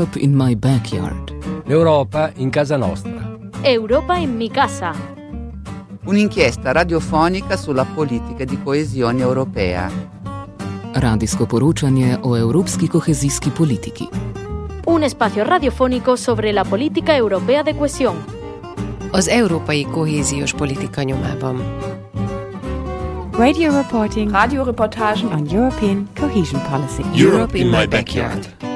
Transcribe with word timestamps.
Europe 0.00 0.18
in 0.18 0.34
my 0.34 0.54
backyard. 0.54 1.30
L'Europa 1.66 2.32
in 2.36 2.48
casa 2.48 2.78
nostra. 2.78 3.36
Europa 3.60 4.16
in 4.16 4.34
mi 4.34 4.48
casa. 4.50 4.94
Un'inchiesta 6.04 6.72
radiofonica 6.72 7.54
sulla 7.58 7.84
politica 7.84 8.44
di 8.44 8.58
coesione 8.62 9.20
europea. 9.20 9.90
Radijsko 10.94 11.44
poročanje 11.44 12.18
o 12.22 12.34
evropski 12.34 12.88
kohezijski 12.88 13.50
politiki. 13.50 14.08
Un 14.86 15.02
espacio 15.02 15.44
radiofónico 15.44 16.16
sobre 16.16 16.52
la 16.52 16.64
política 16.64 17.14
europea 17.14 17.62
de 17.62 17.74
cohesión. 17.74 18.16
Az 19.12 19.28
európai 19.28 19.84
kohéziós 19.84 20.52
politika 20.52 21.02
nyomában. 21.02 21.60
Radio 23.32 23.72
reporting 23.72 24.30
Radioreportagen 24.30 25.32
on 25.32 25.46
European 25.46 26.08
cohesion 26.14 26.62
policy. 26.70 27.02
Europe 27.24 27.58
in 27.58 27.68
my 27.68 27.86
backyard. 27.86 28.69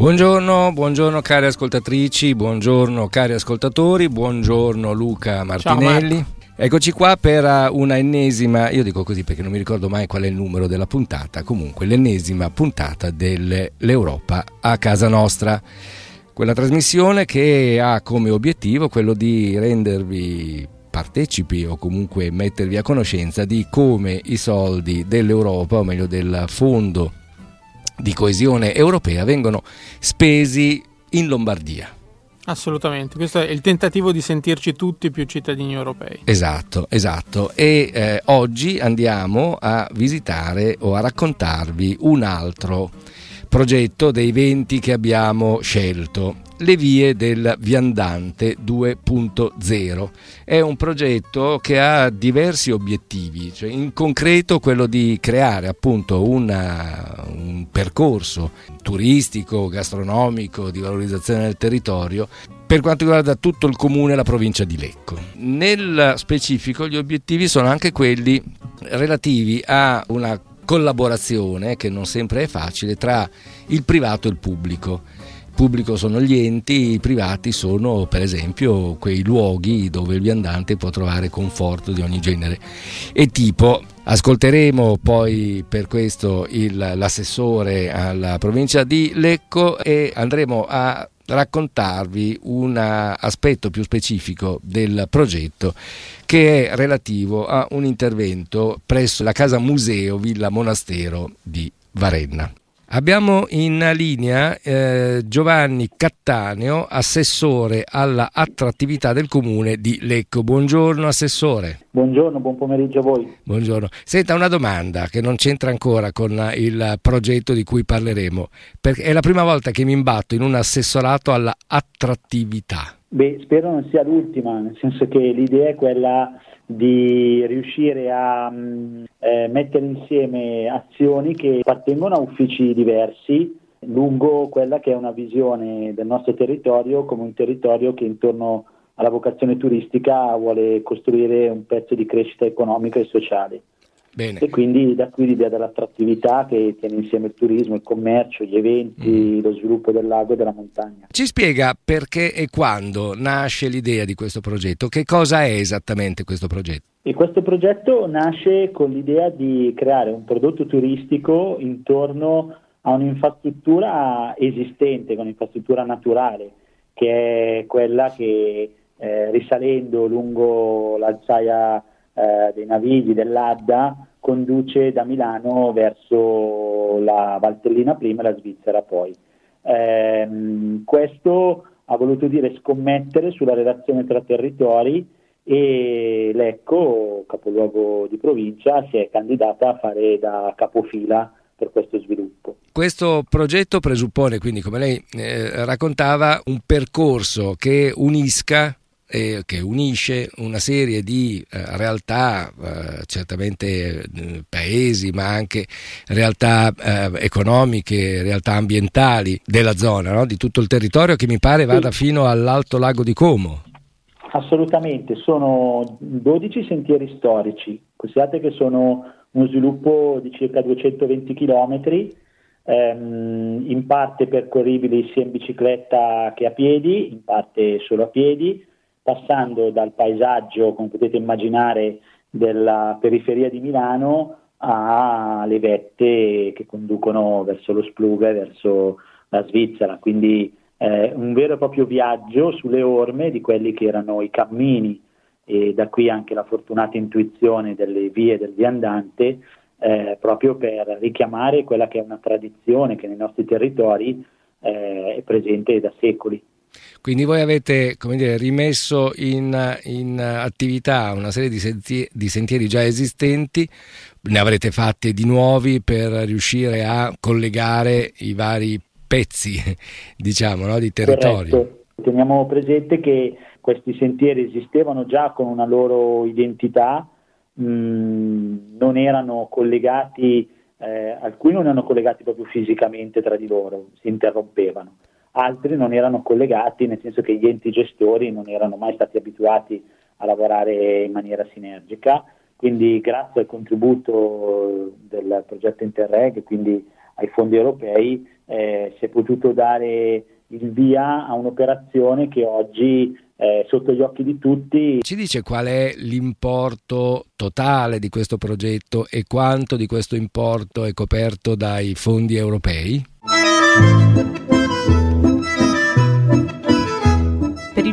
Buongiorno, 0.00 0.72
buongiorno 0.72 1.20
cari 1.20 1.44
ascoltatrici, 1.44 2.34
buongiorno 2.34 3.08
cari 3.08 3.34
ascoltatori, 3.34 4.08
buongiorno 4.08 4.92
Luca 4.92 5.44
Martinelli. 5.44 6.24
Eccoci 6.56 6.90
qua 6.90 7.18
per 7.20 7.44
uh, 7.44 7.78
una 7.78 7.98
ennesima, 7.98 8.70
io 8.70 8.82
dico 8.82 9.04
così 9.04 9.24
perché 9.24 9.42
non 9.42 9.52
mi 9.52 9.58
ricordo 9.58 9.90
mai 9.90 10.06
qual 10.06 10.22
è 10.22 10.28
il 10.28 10.34
numero 10.34 10.66
della 10.66 10.86
puntata, 10.86 11.42
comunque 11.42 11.84
l'ennesima 11.84 12.48
puntata 12.48 13.10
dell'Europa 13.10 14.42
a 14.62 14.78
casa 14.78 15.08
nostra. 15.08 15.60
Quella 16.32 16.54
trasmissione 16.54 17.26
che 17.26 17.78
ha 17.78 18.00
come 18.00 18.30
obiettivo 18.30 18.88
quello 18.88 19.12
di 19.12 19.58
rendervi 19.58 20.66
partecipi 20.88 21.66
o 21.66 21.76
comunque 21.76 22.30
mettervi 22.30 22.78
a 22.78 22.82
conoscenza 22.82 23.44
di 23.44 23.66
come 23.70 24.18
i 24.24 24.38
soldi 24.38 25.04
dell'Europa, 25.06 25.76
o 25.76 25.84
meglio 25.84 26.06
del 26.06 26.44
fondo 26.46 27.12
di 28.00 28.12
coesione 28.12 28.74
europea, 28.74 29.24
vengono 29.24 29.62
spesi 29.98 30.82
in 31.10 31.26
Lombardia. 31.26 31.88
Assolutamente, 32.44 33.16
questo 33.16 33.40
è 33.40 33.48
il 33.48 33.60
tentativo 33.60 34.12
di 34.12 34.20
sentirci 34.20 34.72
tutti 34.72 35.10
più 35.10 35.24
cittadini 35.24 35.74
europei. 35.74 36.20
Esatto, 36.24 36.86
esatto. 36.88 37.52
E 37.54 37.90
eh, 37.92 38.22
oggi 38.26 38.78
andiamo 38.80 39.56
a 39.60 39.88
visitare 39.92 40.76
o 40.80 40.94
a 40.94 41.00
raccontarvi 41.00 41.98
un 42.00 42.22
altro 42.22 42.90
progetto 43.50 44.12
dei 44.12 44.30
20 44.30 44.78
che 44.78 44.92
abbiamo 44.92 45.58
scelto. 45.60 46.36
Le 46.58 46.76
vie 46.76 47.16
del 47.16 47.56
viandante 47.58 48.56
2.0 48.64 50.08
è 50.44 50.60
un 50.60 50.76
progetto 50.76 51.58
che 51.60 51.80
ha 51.80 52.10
diversi 52.10 52.70
obiettivi, 52.70 53.52
cioè 53.52 53.70
in 53.70 53.92
concreto 53.92 54.60
quello 54.60 54.86
di 54.86 55.18
creare 55.20 55.66
appunto 55.66 56.28
una, 56.28 57.24
un 57.26 57.66
percorso 57.72 58.52
turistico, 58.82 59.68
gastronomico, 59.68 60.70
di 60.70 60.78
valorizzazione 60.78 61.42
del 61.42 61.56
territorio 61.56 62.28
per 62.66 62.80
quanto 62.80 63.02
riguarda 63.02 63.34
tutto 63.34 63.66
il 63.66 63.74
comune 63.74 64.12
e 64.12 64.16
la 64.16 64.22
provincia 64.22 64.62
di 64.62 64.78
Lecco. 64.78 65.18
Nel 65.38 66.12
specifico 66.16 66.86
gli 66.86 66.96
obiettivi 66.96 67.48
sono 67.48 67.66
anche 67.66 67.90
quelli 67.90 68.40
relativi 68.82 69.60
a 69.66 70.04
una 70.08 70.40
collaborazione 70.70 71.74
che 71.74 71.88
non 71.88 72.06
sempre 72.06 72.44
è 72.44 72.46
facile 72.46 72.94
tra 72.94 73.28
il 73.66 73.82
privato 73.82 74.28
e 74.28 74.30
il 74.30 74.36
pubblico. 74.36 75.02
Il 75.48 75.56
pubblico 75.56 75.96
sono 75.96 76.20
gli 76.20 76.38
enti, 76.38 76.92
i 76.92 77.00
privati 77.00 77.50
sono 77.50 78.06
per 78.06 78.22
esempio 78.22 78.94
quei 78.94 79.24
luoghi 79.24 79.90
dove 79.90 80.14
il 80.14 80.20
viandante 80.20 80.76
può 80.76 80.90
trovare 80.90 81.28
conforto 81.28 81.90
di 81.90 82.02
ogni 82.02 82.20
genere 82.20 82.56
e 83.12 83.26
tipo. 83.26 83.82
Ascolteremo 84.04 84.98
poi 85.02 85.64
per 85.68 85.88
questo 85.88 86.46
il, 86.48 86.76
l'assessore 86.76 87.90
alla 87.90 88.38
provincia 88.38 88.84
di 88.84 89.10
Lecco 89.16 89.76
e 89.76 90.12
andremo 90.14 90.66
a 90.68 91.09
raccontarvi 91.30 92.38
un 92.42 92.76
aspetto 92.76 93.70
più 93.70 93.82
specifico 93.82 94.60
del 94.62 95.06
progetto 95.08 95.74
che 96.26 96.68
è 96.68 96.76
relativo 96.76 97.46
a 97.46 97.66
un 97.70 97.84
intervento 97.84 98.80
presso 98.84 99.22
la 99.22 99.32
casa 99.32 99.58
museo 99.58 100.18
Villa 100.18 100.48
Monastero 100.50 101.32
di 101.42 101.70
Varenna. 101.92 102.52
Abbiamo 102.92 103.46
in 103.50 103.78
linea 103.94 104.58
eh, 104.60 105.22
Giovanni 105.24 105.88
Cattaneo, 105.96 106.86
assessore 106.86 107.84
alla 107.88 108.30
attrattività 108.32 109.12
del 109.12 109.28
comune 109.28 109.76
di 109.76 110.00
Lecco. 110.02 110.42
Buongiorno 110.42 111.06
assessore. 111.06 111.86
Buongiorno, 111.92 112.40
buon 112.40 112.56
pomeriggio 112.56 112.98
a 112.98 113.02
voi. 113.02 113.32
Buongiorno. 113.44 113.86
Senta 114.02 114.34
una 114.34 114.48
domanda 114.48 115.06
che 115.06 115.20
non 115.20 115.36
c'entra 115.36 115.70
ancora 115.70 116.10
con 116.10 116.50
il 116.56 116.98
progetto 117.00 117.52
di 117.52 117.62
cui 117.62 117.84
parleremo, 117.84 118.48
perché 118.80 119.04
è 119.04 119.12
la 119.12 119.20
prima 119.20 119.44
volta 119.44 119.70
che 119.70 119.84
mi 119.84 119.92
imbatto 119.92 120.34
in 120.34 120.42
un 120.42 120.56
assessorato 120.56 121.32
alla 121.32 121.54
attrattività. 121.68 122.99
Beh, 123.12 123.40
spero 123.42 123.72
non 123.72 123.88
sia 123.90 124.04
l'ultima, 124.04 124.60
nel 124.60 124.76
senso 124.78 125.08
che 125.08 125.18
l'idea 125.18 125.70
è 125.70 125.74
quella 125.74 126.32
di 126.64 127.44
riuscire 127.44 128.08
a 128.08 128.48
mh, 128.48 129.04
eh, 129.18 129.48
mettere 129.48 129.84
insieme 129.84 130.68
azioni 130.68 131.34
che 131.34 131.58
appartengono 131.60 132.14
a 132.14 132.20
uffici 132.20 132.72
diversi 132.72 133.58
lungo 133.86 134.48
quella 134.48 134.78
che 134.78 134.92
è 134.92 134.94
una 134.94 135.10
visione 135.10 135.92
del 135.92 136.06
nostro 136.06 136.34
territorio 136.34 137.04
come 137.04 137.22
un 137.22 137.34
territorio 137.34 137.94
che 137.94 138.04
intorno 138.04 138.66
alla 138.94 139.08
vocazione 139.08 139.56
turistica 139.56 140.36
vuole 140.36 140.82
costruire 140.82 141.48
un 141.48 141.66
pezzo 141.66 141.96
di 141.96 142.06
crescita 142.06 142.44
economica 142.44 143.00
e 143.00 143.06
sociale. 143.06 143.62
Bene. 144.12 144.40
E 144.40 144.48
quindi 144.48 144.94
da 144.94 145.08
qui 145.08 145.26
l'idea 145.26 145.48
dell'attrattività 145.48 146.46
che 146.48 146.76
tiene 146.78 146.96
insieme 146.96 147.28
il 147.28 147.34
turismo, 147.34 147.76
il 147.76 147.82
commercio, 147.82 148.44
gli 148.44 148.56
eventi, 148.56 149.08
mm. 149.08 149.40
lo 149.40 149.52
sviluppo 149.52 149.92
del 149.92 150.06
lago 150.06 150.32
e 150.32 150.36
della 150.36 150.52
montagna. 150.52 151.06
Ci 151.10 151.26
spiega 151.26 151.74
perché 151.82 152.34
e 152.34 152.48
quando 152.50 153.14
nasce 153.16 153.68
l'idea 153.68 154.04
di 154.04 154.14
questo 154.14 154.40
progetto? 154.40 154.88
Che 154.88 155.04
cosa 155.04 155.44
è 155.44 155.50
esattamente 155.50 156.24
questo 156.24 156.48
progetto? 156.48 156.88
E 157.02 157.14
questo 157.14 157.40
progetto 157.40 158.06
nasce 158.06 158.70
con 158.72 158.90
l'idea 158.90 159.30
di 159.30 159.72
creare 159.76 160.10
un 160.10 160.24
prodotto 160.24 160.66
turistico 160.66 161.56
intorno 161.58 162.54
a 162.82 162.90
un'infrastruttura 162.92 164.34
esistente, 164.36 165.14
con 165.14 165.24
un'infrastruttura 165.24 165.84
naturale, 165.84 166.50
che 166.92 167.60
è 167.60 167.66
quella 167.66 168.12
che 168.14 168.74
eh, 168.96 169.30
risalendo 169.30 170.06
lungo 170.06 170.98
l'alzaia 170.98 171.82
eh, 172.14 172.52
dei 172.54 172.66
Navigli 172.66 173.14
dell'Adda 173.14 174.06
conduce 174.20 174.92
da 174.92 175.04
Milano 175.04 175.72
verso 175.72 176.98
la 176.98 177.38
Valtellina 177.40 177.94
prima 177.94 178.20
e 178.20 178.24
la 178.24 178.36
Svizzera 178.36 178.82
poi. 178.82 179.14
Eh, 179.62 180.80
questo 180.84 181.64
ha 181.84 181.96
voluto 181.96 182.26
dire 182.26 182.56
scommettere 182.58 183.30
sulla 183.30 183.54
relazione 183.54 184.04
tra 184.04 184.20
territori 184.20 185.06
e 185.42 186.30
Lecco, 186.34 187.24
capoluogo 187.26 188.06
di 188.08 188.18
provincia, 188.18 188.86
si 188.90 188.98
è 188.98 189.08
candidata 189.10 189.70
a 189.70 189.78
fare 189.78 190.18
da 190.18 190.52
capofila 190.56 191.32
per 191.56 191.70
questo 191.72 191.98
sviluppo. 192.00 192.56
Questo 192.72 193.24
progetto 193.28 193.80
presuppone 193.80 194.38
quindi, 194.38 194.60
come 194.60 194.78
lei 194.78 195.04
eh, 195.12 195.64
raccontava, 195.64 196.40
un 196.44 196.60
percorso 196.64 197.54
che 197.58 197.92
unisca 197.94 198.74
eh, 199.10 199.42
che 199.44 199.60
unisce 199.60 200.28
una 200.36 200.58
serie 200.58 201.02
di 201.02 201.44
eh, 201.50 201.76
realtà, 201.76 202.48
eh, 202.48 203.02
certamente 203.06 204.02
eh, 204.02 204.44
paesi, 204.48 205.10
ma 205.10 205.26
anche 205.26 205.66
realtà 206.06 206.72
eh, 206.72 207.10
economiche, 207.24 208.22
realtà 208.22 208.52
ambientali 208.52 209.40
della 209.44 209.74
zona, 209.74 210.12
no? 210.12 210.26
di 210.26 210.36
tutto 210.36 210.60
il 210.60 210.68
territorio 210.68 211.16
che 211.16 211.26
mi 211.26 211.38
pare 211.38 211.64
vada 211.64 211.90
fino 211.90 212.26
all'Alto 212.26 212.78
Lago 212.78 213.02
di 213.02 213.12
Como. 213.12 213.62
Assolutamente, 214.32 215.16
sono 215.16 215.96
12 215.98 216.66
sentieri 216.68 217.12
storici, 217.16 217.82
considerate 217.96 218.38
che 218.38 218.52
sono 218.52 219.12
uno 219.32 219.46
sviluppo 219.48 220.20
di 220.22 220.30
circa 220.32 220.62
220 220.62 221.34
km, 221.34 221.80
ehm, 222.62 223.64
in 223.66 223.86
parte 223.86 224.28
percorribili 224.28 225.10
sia 225.12 225.22
in 225.22 225.32
bicicletta 225.32 226.32
che 226.36 226.46
a 226.46 226.50
piedi, 226.50 227.10
in 227.10 227.24
parte 227.24 227.80
solo 227.80 228.04
a 228.04 228.06
piedi, 228.06 228.64
passando 229.02 229.70
dal 229.70 229.92
paesaggio, 229.92 230.74
come 230.74 230.88
potete 230.88 231.16
immaginare, 231.16 232.00
della 232.30 232.96
periferia 233.00 233.50
di 233.50 233.60
Milano 233.60 234.36
alle 234.58 235.58
vette 235.58 236.52
che 236.54 236.66
conducono 236.66 237.42
verso 237.44 237.72
lo 237.72 237.82
Spluga 237.82 238.28
e 238.28 238.34
verso 238.34 238.98
la 239.30 239.44
Svizzera, 239.46 239.96
quindi 239.98 240.54
eh, 240.76 241.12
un 241.14 241.32
vero 241.32 241.54
e 241.54 241.58
proprio 241.58 241.86
viaggio 241.86 242.52
sulle 242.52 242.82
orme 242.82 243.30
di 243.30 243.40
quelli 243.40 243.72
che 243.72 243.86
erano 243.86 244.20
i 244.20 244.30
cammini. 244.30 245.02
E 245.44 245.74
da 245.74 245.88
qui 245.88 246.08
anche 246.08 246.34
la 246.34 246.44
fortunata 246.44 246.96
intuizione 246.96 247.74
delle 247.74 248.08
vie 248.10 248.38
del 248.38 248.52
viandante 248.52 249.40
eh, 249.78 250.16
proprio 250.20 250.54
per 250.56 250.98
richiamare 251.00 251.64
quella 251.64 251.88
che 251.88 251.98
è 251.98 252.02
una 252.02 252.18
tradizione 252.18 252.96
che 252.96 253.08
nei 253.08 253.16
nostri 253.16 253.44
territori 253.44 254.24
eh, 254.60 255.16
è 255.16 255.22
presente 255.22 255.80
da 255.80 255.92
secoli 255.98 256.40
Quindi 257.00 257.24
voi 257.24 257.40
avete 257.40 257.96
dire, 257.98 258.36
rimesso 258.36 259.12
in, 259.16 259.78
in, 259.84 260.20
attività 260.20 261.12
una 261.12 261.30
serie 261.30 261.48
di 261.48 261.58
sentieri, 261.58 262.08
di 262.12 262.28
sentieri, 262.28 262.68
già 262.68 262.84
esistenti, 262.84 263.66
ne 264.22 264.38
avrete 264.38 264.70
fatti 264.70 265.12
di 265.12 265.24
nuovi 265.24 265.80
per 265.82 266.10
riuscire 266.26 266.84
a 266.84 267.12
collegare 267.18 268.12
i 268.18 268.34
vari 268.34 268.78
pezzi 269.06 269.56
diciamo, 270.16 270.66
no, 270.66 270.78
di 270.78 270.92
territorio. 270.92 271.50
Corretto. 271.50 271.78
Teniamo 272.02 272.46
presente 272.46 273.00
che 273.00 273.36
questi 273.60 273.94
sentieri 273.98 274.46
esistevano 274.46 275.04
già 275.06 275.32
con 275.32 275.46
una 275.46 275.66
loro 275.66 276.24
identità, 276.26 277.06
mh, 277.54 277.64
mm, 277.64 278.56
non 278.78 278.96
erano 278.96 279.48
collegati, 279.50 280.48
eh, 280.78 281.16
alcuni 281.20 281.54
non 281.54 281.64
erano 281.64 281.84
collegati 281.84 282.24
proprio 282.24 282.46
fisicamente 282.46 283.20
tra 283.20 283.36
di 283.36 283.46
loro, 283.46 283.88
si 284.00 284.08
interrompevano 284.08 284.96
altri 285.32 285.76
non 285.76 285.92
erano 285.92 286.22
collegati, 286.22 286.86
nel 286.86 287.00
senso 287.00 287.22
che 287.22 287.36
gli 287.36 287.46
enti 287.46 287.70
gestori 287.70 288.30
non 288.30 288.48
erano 288.48 288.76
mai 288.76 288.94
stati 288.94 289.16
abituati 289.16 289.82
a 290.16 290.26
lavorare 290.26 291.04
in 291.04 291.12
maniera 291.12 291.46
sinergica, 291.52 292.24
quindi 292.56 293.00
grazie 293.00 293.42
al 293.42 293.46
contributo 293.46 294.92
del 295.08 295.44
progetto 295.46 295.84
Interreg, 295.84 296.42
quindi 296.42 296.86
ai 297.14 297.28
fondi 297.28 297.56
europei, 297.56 298.26
eh, 298.46 298.94
si 298.98 299.04
è 299.04 299.08
potuto 299.08 299.52
dare 299.52 300.24
il 300.48 300.72
via 300.72 301.26
a 301.26 301.34
un'operazione 301.34 302.28
che 302.28 302.44
oggi 302.44 303.16
è 303.36 303.64
sotto 303.68 303.92
gli 303.92 304.02
occhi 304.02 304.22
di 304.22 304.38
tutti. 304.38 304.98
Ci 305.00 305.14
dice 305.14 305.42
qual 305.42 305.66
è 305.66 305.94
l'importo 305.96 307.26
totale 307.36 307.98
di 307.98 308.10
questo 308.10 308.36
progetto 308.36 309.06
e 309.08 309.24
quanto 309.26 309.76
di 309.76 309.86
questo 309.86 310.16
importo 310.16 310.84
è 310.84 310.92
coperto 310.92 311.54
dai 311.54 311.94
fondi 311.94 312.36
europei? 312.36 313.02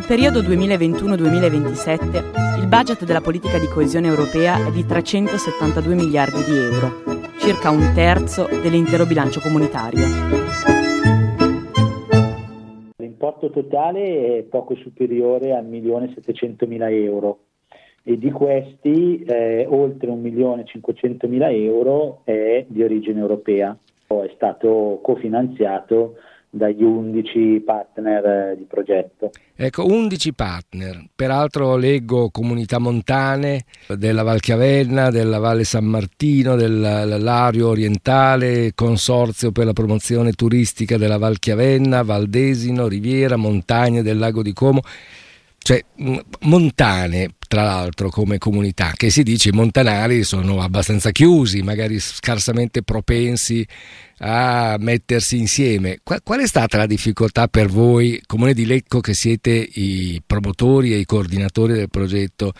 Periodo 0.05 0.41
2021-2027 0.41 2.47
il 2.67 2.67
budget 2.67 3.05
della 3.05 3.21
politica 3.21 3.57
di 3.59 3.67
coesione 3.67 4.07
europea 4.07 4.67
è 4.67 4.71
di 4.71 4.85
372 4.85 5.95
miliardi 5.95 6.43
di 6.43 6.57
euro, 6.57 7.23
circa 7.39 7.69
un 7.69 7.93
terzo 7.95 8.45
dell'intero 8.61 9.05
bilancio 9.05 9.39
comunitario. 9.39 10.03
L'importo 12.97 13.49
totale 13.51 14.39
è 14.39 14.43
poco 14.43 14.75
superiore 14.75 15.55
al 15.55 15.65
1.700.000 15.65 16.91
euro 17.05 17.39
e 18.03 18.17
di 18.17 18.31
questi 18.31 19.23
eh, 19.23 19.65
oltre 19.69 20.11
1.500.000 20.11 21.63
euro 21.63 22.19
è 22.25 22.65
di 22.67 22.83
origine 22.83 23.21
europea. 23.21 23.77
È 24.05 24.31
stato 24.35 24.99
cofinanziato 25.01 26.15
dagli 26.49 26.83
11 26.83 27.61
partner 27.65 28.25
eh, 28.25 28.55
di 28.57 28.65
progetto. 28.65 29.31
Ecco, 29.55 29.85
11 29.85 30.33
partner, 30.33 31.05
peraltro 31.15 31.75
leggo 31.75 32.29
comunità 32.29 32.79
montane 32.79 33.65
della 33.87 34.23
Val 34.23 34.39
Chiavenna, 34.39 35.09
della 35.09 35.39
Valle 35.39 35.63
San 35.63 35.85
Martino, 35.85 36.55
dell'Ario 36.55 37.69
Orientale, 37.69 38.71
Consorzio 38.75 39.51
per 39.51 39.65
la 39.65 39.73
promozione 39.73 40.33
turistica 40.33 40.97
della 40.97 41.17
Val 41.17 41.39
Chiavenna, 41.39 42.03
Valdesino, 42.03 42.87
Riviera, 42.87 43.35
Montagne 43.35 44.01
del 44.01 44.17
Lago 44.17 44.41
di 44.41 44.53
Como 44.53 44.81
cioè 45.67 45.83
montane 46.41 47.31
tra 47.47 47.63
l'altro 47.63 48.09
come 48.09 48.37
comunità 48.37 48.91
che 48.95 49.09
si 49.09 49.23
dice 49.23 49.49
i 49.49 49.53
montanari 49.53 50.23
sono 50.23 50.61
abbastanza 50.61 51.11
chiusi 51.11 51.61
magari 51.61 51.99
scarsamente 51.99 52.83
propensi 52.83 53.65
a 54.19 54.77
mettersi 54.79 55.37
insieme. 55.37 55.99
Qual, 56.03 56.39
è 56.39 56.47
stata 56.47 56.77
la 56.77 56.85
difficoltà 56.85 57.47
per 57.47 57.67
voi 57.67 58.19
comune 58.25 58.53
di 58.53 58.65
Lecco 58.65 58.99
che 58.99 59.13
siete 59.13 59.51
i 59.51 60.21
promotori 60.25 60.93
e 60.93 60.97
i 60.97 61.05
coordinatori 61.05 61.73
del 61.73 61.89
progetto 61.89 62.51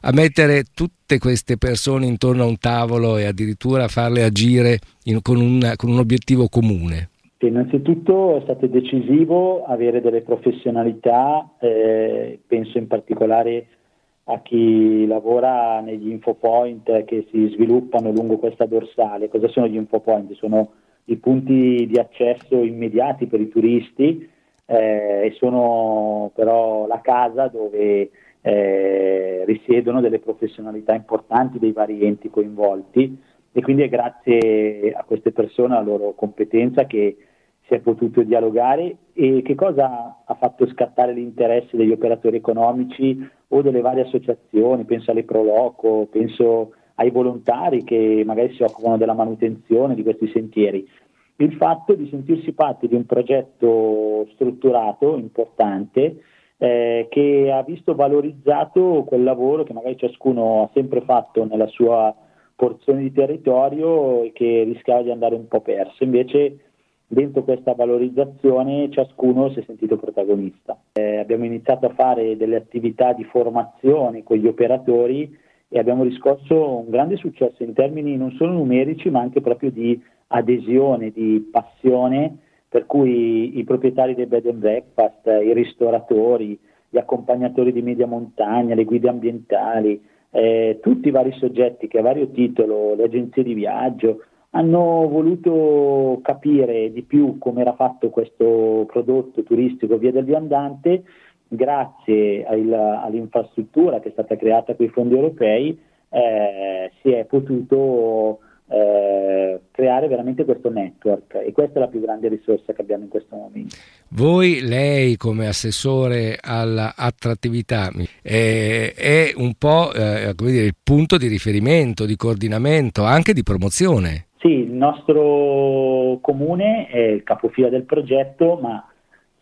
a 0.00 0.12
mettere 0.12 0.64
tutte 0.74 1.18
queste 1.18 1.58
persone 1.58 2.06
intorno 2.06 2.44
a 2.44 2.46
un 2.46 2.58
tavolo 2.58 3.18
e 3.18 3.24
addirittura 3.24 3.88
farle 3.88 4.22
agire 4.22 4.78
in, 5.04 5.20
con, 5.22 5.40
un, 5.40 5.72
con 5.76 5.90
un 5.90 5.98
obiettivo 5.98 6.48
comune? 6.48 7.10
Innanzitutto 7.38 8.36
è 8.38 8.42
stato 8.42 8.68
decisivo 8.68 9.64
avere 9.64 10.00
delle 10.00 10.20
professionalità, 10.20 11.56
eh, 11.58 12.38
penso 12.46 12.78
in 12.78 12.86
particolare 12.86 13.66
a 14.24 14.40
chi 14.40 15.06
lavora 15.06 15.80
negli 15.80 16.10
infopoint 16.10 17.04
che 17.04 17.26
si 17.30 17.48
sviluppano 17.48 18.12
lungo 18.12 18.38
questa 18.38 18.66
dorsale. 18.66 19.28
Cosa 19.28 19.48
sono 19.48 19.66
gli 19.66 19.76
infopoint? 19.76 20.32
Sono 20.34 20.72
i 21.06 21.16
punti 21.16 21.86
di 21.86 21.98
accesso 21.98 22.62
immediati 22.62 23.26
per 23.26 23.40
i 23.40 23.48
turisti 23.48 24.28
eh, 24.66 25.26
e 25.26 25.32
sono 25.36 26.30
però 26.34 26.86
la 26.86 27.00
casa 27.00 27.48
dove 27.48 28.10
eh, 28.40 29.44
risiedono 29.44 30.00
delle 30.00 30.20
professionalità 30.20 30.94
importanti 30.94 31.58
dei 31.58 31.72
vari 31.72 32.04
enti 32.04 32.30
coinvolti 32.30 33.20
e 33.52 33.60
quindi 33.60 33.82
è 33.82 33.88
grazie 33.88 34.92
a 34.92 35.04
queste 35.04 35.32
persone, 35.32 35.74
alla 35.74 35.84
loro 35.84 36.14
competenza 36.14 36.86
che 36.86 37.16
si 37.66 37.74
è 37.74 37.80
potuto 37.80 38.22
dialogare 38.22 38.96
e 39.14 39.42
che 39.42 39.54
cosa 39.54 40.22
ha 40.24 40.34
fatto 40.34 40.66
scattare 40.68 41.12
l'interesse 41.12 41.76
degli 41.76 41.92
operatori 41.92 42.36
economici 42.36 43.28
o 43.48 43.62
delle 43.62 43.80
varie 43.80 44.02
associazioni, 44.02 44.84
penso 44.84 45.10
alle 45.10 45.24
Proloco, 45.24 46.08
penso 46.10 46.72
ai 46.94 47.10
volontari 47.10 47.84
che 47.84 48.22
magari 48.24 48.54
si 48.54 48.62
occupano 48.62 48.96
della 48.96 49.14
manutenzione 49.14 49.94
di 49.94 50.02
questi 50.02 50.28
sentieri. 50.28 50.86
Il 51.36 51.54
fatto 51.54 51.94
di 51.94 52.08
sentirsi 52.08 52.52
parte 52.52 52.88
di 52.88 52.94
un 52.94 53.04
progetto 53.04 54.26
strutturato, 54.34 55.16
importante, 55.16 56.22
eh, 56.58 57.08
che 57.10 57.50
ha 57.52 57.62
visto 57.64 57.94
valorizzato 57.94 59.04
quel 59.04 59.24
lavoro 59.24 59.64
che 59.64 59.72
magari 59.72 59.96
ciascuno 59.96 60.62
ha 60.62 60.70
sempre 60.72 61.00
fatto 61.00 61.44
nella 61.44 61.66
sua 61.66 62.14
porzione 62.54 63.00
di 63.00 63.12
territorio 63.12 64.22
e 64.22 64.30
che 64.32 64.62
rischiava 64.62 65.02
di 65.02 65.10
andare 65.10 65.34
un 65.34 65.48
po' 65.48 65.60
perso. 65.60 66.04
Invece 66.04 66.71
dentro 67.12 67.42
questa 67.42 67.74
valorizzazione 67.74 68.88
ciascuno 68.90 69.50
si 69.50 69.58
è 69.58 69.62
sentito 69.66 69.98
protagonista. 69.98 70.78
Eh, 70.92 71.18
abbiamo 71.18 71.44
iniziato 71.44 71.84
a 71.84 71.92
fare 71.94 72.38
delle 72.38 72.56
attività 72.56 73.12
di 73.12 73.24
formazione 73.24 74.22
con 74.22 74.38
gli 74.38 74.46
operatori 74.46 75.36
e 75.68 75.78
abbiamo 75.78 76.04
riscosso 76.04 76.78
un 76.78 76.88
grande 76.88 77.16
successo 77.16 77.62
in 77.62 77.74
termini 77.74 78.16
non 78.16 78.30
solo 78.32 78.52
numerici 78.52 79.10
ma 79.10 79.20
anche 79.20 79.42
proprio 79.42 79.70
di 79.70 80.00
adesione, 80.28 81.10
di 81.10 81.46
passione, 81.52 82.38
per 82.66 82.86
cui 82.86 83.58
i 83.58 83.64
proprietari 83.64 84.14
dei 84.14 84.24
bed 84.24 84.46
and 84.46 84.58
breakfast, 84.58 85.26
i 85.26 85.52
ristoratori, 85.52 86.58
gli 86.88 86.96
accompagnatori 86.96 87.72
di 87.72 87.82
media 87.82 88.06
montagna, 88.06 88.74
le 88.74 88.84
guide 88.84 89.10
ambientali, 89.10 90.02
eh, 90.30 90.78
tutti 90.80 91.08
i 91.08 91.10
vari 91.10 91.32
soggetti 91.32 91.88
che 91.88 91.98
a 91.98 92.02
vario 92.02 92.28
titolo, 92.28 92.94
le 92.94 93.04
agenzie 93.04 93.42
di 93.42 93.52
viaggio, 93.52 94.22
hanno 94.54 95.08
voluto 95.08 96.20
capire 96.22 96.92
di 96.92 97.02
più 97.02 97.38
come 97.38 97.62
era 97.62 97.74
fatto 97.74 98.10
questo 98.10 98.84
prodotto 98.86 99.42
turistico 99.42 99.96
via 99.98 100.12
del 100.12 100.24
viandante, 100.24 101.04
grazie 101.48 102.44
al, 102.44 102.72
all'infrastruttura 102.72 104.00
che 104.00 104.08
è 104.08 104.12
stata 104.12 104.36
creata 104.36 104.74
con 104.74 104.86
i 104.86 104.90
fondi 104.90 105.14
europei, 105.14 105.78
eh, 106.10 106.90
si 107.00 107.10
è 107.10 107.24
potuto 107.24 108.40
eh, 108.68 109.60
creare 109.70 110.08
veramente 110.08 110.44
questo 110.44 110.70
network 110.70 111.34
e 111.34 111.52
questa 111.52 111.78
è 111.78 111.80
la 111.80 111.88
più 111.88 112.00
grande 112.00 112.28
risorsa 112.28 112.74
che 112.74 112.82
abbiamo 112.82 113.04
in 113.04 113.10
questo 113.10 113.36
momento. 113.36 113.76
Voi, 114.08 114.60
lei 114.60 115.16
come 115.16 115.46
assessore 115.46 116.38
all'attrattività, 116.38 117.90
eh, 118.22 118.92
è 118.94 119.32
un 119.34 119.54
po' 119.56 119.92
eh, 119.94 120.34
dire, 120.36 120.64
il 120.64 120.76
punto 120.82 121.16
di 121.16 121.26
riferimento, 121.26 122.04
di 122.04 122.16
coordinamento, 122.16 123.04
anche 123.04 123.32
di 123.32 123.42
promozione. 123.42 124.26
Sì, 124.42 124.48
il 124.48 124.72
nostro 124.72 126.18
comune 126.20 126.88
è 126.88 126.98
il 126.98 127.22
capofila 127.22 127.68
del 127.68 127.84
progetto, 127.84 128.58
ma 128.60 128.84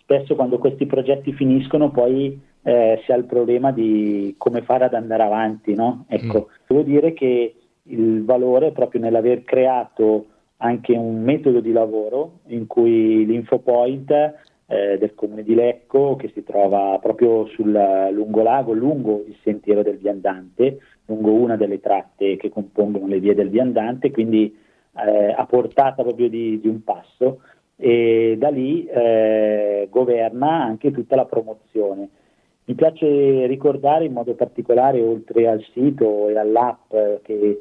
spesso 0.02 0.35
quando 0.35 0.59
questi 0.59 0.85
progetti 0.85 1.33
finiscono 1.33 1.90
poi 1.90 2.38
eh, 2.62 3.00
si 3.02 3.11
ha 3.11 3.16
il 3.16 3.25
problema 3.25 3.73
di 3.73 4.35
come 4.37 4.61
fare 4.61 4.85
ad 4.85 4.92
andare 4.92 5.23
avanti. 5.23 5.75
No? 5.75 6.04
Ecco, 6.07 6.49
mm. 6.50 6.64
devo 6.66 6.83
dire 6.83 7.14
che 7.14 7.54
il 7.85 8.25
valore 8.26 8.69
è 8.69 8.73
proprio 8.73 9.00
nell'aver 9.00 9.42
creato 9.42 10.26
anche 10.59 10.92
un 10.92 11.23
metodo 11.23 11.61
di 11.61 11.73
lavoro 11.73 12.40
in 12.49 12.66
cui 12.66 13.25
l'InfoPoint 13.25 14.11
eh, 14.11 14.99
del 14.99 15.14
comune 15.14 15.42
di 15.42 15.54
Lecco, 15.54 16.16
che 16.16 16.30
si 16.35 16.45
trova 16.45 16.99
proprio 17.00 17.47
sul 17.47 17.73
lungolago, 17.73 18.75
lungo 18.75 19.25
il 19.26 19.37
sentiero 19.42 19.83
del 19.83 19.97
viandante, 19.97 20.78
lungo 21.07 21.33
una 21.33 21.57
delle 21.57 21.80
tratte 21.80 22.37
che 22.37 22.50
compongono 22.50 23.07
le 23.07 23.19
vie 23.19 23.35
del 23.35 23.49
viandante, 23.49 24.11
quindi 24.11 24.69
eh, 24.97 25.35
a 25.37 25.47
portata 25.47 26.02
proprio 26.02 26.28
di, 26.28 26.61
di, 26.61 26.68
un 26.68 26.82
passo 26.82 27.40
e 27.76 28.37
da 28.38 28.49
lì 28.49 28.87
eh, 28.87 29.88
governa 29.90 30.62
anche 30.62 30.90
tutta 30.90 31.16
la 31.16 31.26
promozione. 31.26 32.09
Mi 32.64 32.75
piace 32.75 33.47
ricordare 33.47 34.04
in 34.04 34.12
modo 34.12 34.35
particolare, 34.35 35.00
oltre 35.00 35.49
al 35.49 35.64
sito 35.73 36.28
e 36.28 36.38
all'app 36.38 36.94
che 37.23 37.61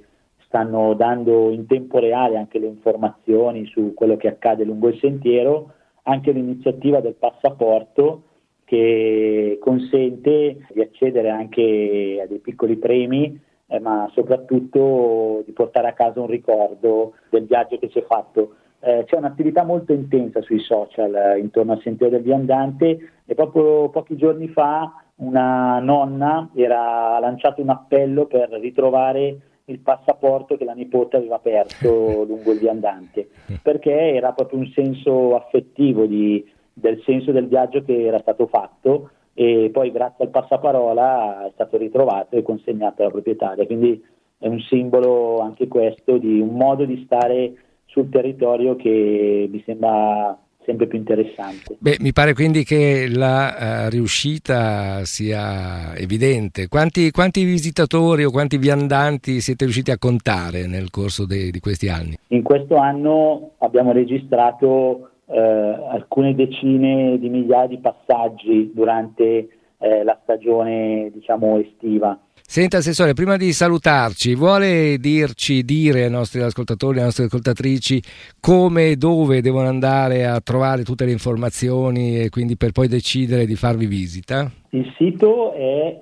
stanno 0.50 0.94
dando 0.96 1.52
in 1.52 1.68
tempo 1.68 2.00
reale 2.00 2.38
anche 2.38 2.60
le 2.60 2.68
informazioni 2.68 3.66
su 3.68 3.94
quello 3.94 4.18
che 4.18 4.28
accade 4.28 4.64
lungo 4.64 4.90
il 4.90 5.00
sentiero, 5.00 5.74
anche 6.04 6.32
l'iniziativa 6.32 7.00
del 7.02 7.14
passaporto 7.14 8.24
che 8.66 9.58
consente 9.62 10.66
di 10.72 10.82
accedere 10.82 11.30
anche 11.30 12.20
a 12.24 12.28
dei 12.28 12.40
piccoli 12.40 12.78
premi, 12.78 13.40
eh, 13.70 13.80
ma 13.80 14.10
soprattutto 14.14 15.44
di 15.46 15.52
portare 15.52 15.88
a 15.88 15.94
casa 15.94 16.20
un 16.20 16.28
ricordo 16.28 17.14
del 17.30 17.46
viaggio 17.46 17.78
che 17.78 17.90
si 17.90 18.00
è 18.00 18.04
fatto. 18.04 18.56
Eh, 18.82 19.04
c'è 19.06 19.18
un'attività 19.18 19.64
molto 19.64 19.94
intensa 19.94 20.42
sui 20.42 20.60
social 20.60 21.14
eh, 21.14 21.40
intorno 21.40 21.74
al 21.74 21.82
sentiero 21.82 22.14
del 22.14 22.24
viandante 22.24 23.12
e 23.26 23.36
proprio 23.36 23.90
pochi 23.90 24.16
giorni 24.16 24.48
fa 24.48 25.04
una 25.16 25.80
nonna 25.80 26.50
era 26.56 27.20
lanciato 27.20 27.62
un 27.62 27.70
appello 27.70 28.26
per 28.26 28.50
ritrovare 28.52 29.38
il 29.66 29.80
passaporto 29.80 30.58
che 30.58 30.64
la 30.64 30.74
nipote 30.74 31.18
aveva 31.18 31.40
perso 31.40 32.24
lungo 32.26 32.52
il 32.52 32.60
viandante, 32.60 33.30
perché 33.62 33.92
era 33.92 34.32
proprio 34.32 34.60
un 34.60 34.72
senso 34.74 35.36
affettivo 35.36 36.06
di, 36.06 36.44
del 36.74 37.02
senso 37.04 37.32
del 37.32 37.48
viaggio 37.48 37.84
che 37.84 38.06
era 38.06 38.20
stato 38.20 38.48
fatto 38.48 39.12
e 39.40 39.70
poi 39.72 39.90
grazie 39.90 40.26
al 40.26 40.32
passaparola 40.32 41.48
è 41.48 41.52
stato 41.54 41.78
ritrovato 41.78 42.36
e 42.36 42.42
consegnato 42.42 43.04
alla 43.04 43.12
proprietaria. 43.12 43.66
Quindi 43.66 44.04
è 44.38 44.48
un 44.48 44.60
simbolo 44.60 45.40
anche 45.40 45.70
questo 45.70 46.18
di 46.18 46.42
un 46.42 46.58
modo 46.58 46.84
di 46.84 47.02
stare 47.06 47.54
sul 47.86 48.10
territorio 48.10 48.76
che 48.76 49.48
mi 49.50 49.64
sembra 49.66 50.38
sempre 50.66 50.88
più 50.88 50.98
interessante. 50.98 51.78
Beh, 51.80 51.96
mi 52.02 52.12
pare 52.12 52.34
quindi 52.34 52.66
che 52.66 53.08
la 53.08 53.86
uh, 53.86 53.90
riuscita 53.90 55.06
sia 55.06 55.96
evidente. 55.96 56.68
Quanti, 56.68 57.10
quanti, 57.10 57.46
visitatori 57.46 58.26
o 58.26 58.32
quanti 58.32 58.58
viandanti 58.58 59.40
siete 59.40 59.64
riusciti 59.64 59.92
a 59.92 59.98
contare 59.98 60.68
nel 60.68 60.90
corso 60.90 61.26
de, 61.26 61.50
di 61.50 61.62
questi 61.62 61.88
anni? 61.88 62.18
In 62.28 62.44
questo 62.44 62.76
anno 62.76 63.52
abbiamo 63.60 63.94
registrato 63.94 65.12
eh, 65.32 65.40
alcune 65.40 66.34
decine 66.34 67.18
di 67.20 67.30
migliaia 67.30 67.68
di 67.68 67.78
passaggi 67.78 68.72
durante 68.74 69.48
eh, 69.78 70.04
la 70.04 70.18
stagione 70.24 71.10
diciamo, 71.14 71.58
estiva. 71.60 72.20
Senta 72.42 72.78
Assessore, 72.78 73.14
prima 73.14 73.38
di 73.38 73.54
salutarci, 73.54 74.34
vuole 74.34 74.98
dirci, 74.98 75.64
dire 75.64 76.06
ai 76.06 76.10
nostri 76.10 76.42
ascoltatori, 76.42 76.96
alle 76.96 77.06
nostre 77.06 77.26
ascoltatrici 77.26 78.02
come 78.40 78.90
e 78.90 78.96
dove 78.96 79.42
devono 79.42 79.68
andare 79.68 80.26
a 80.26 80.42
trovare 80.42 80.84
tutte 80.84 81.06
le 81.06 81.12
informazioni 81.12 82.20
e 82.20 82.30
quindi 82.30 82.58
per 82.58 82.72
poi 82.72 82.88
decidere 82.88 83.46
di 83.46 83.56
farvi 83.56 83.86
visita? 83.86 84.52
Il 84.72 84.92
sito 84.98 85.54
è 85.54 86.02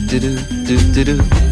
do 0.11 0.19
do 0.19 0.35
do 0.65 0.75
do 0.91 1.03
do 1.05 1.50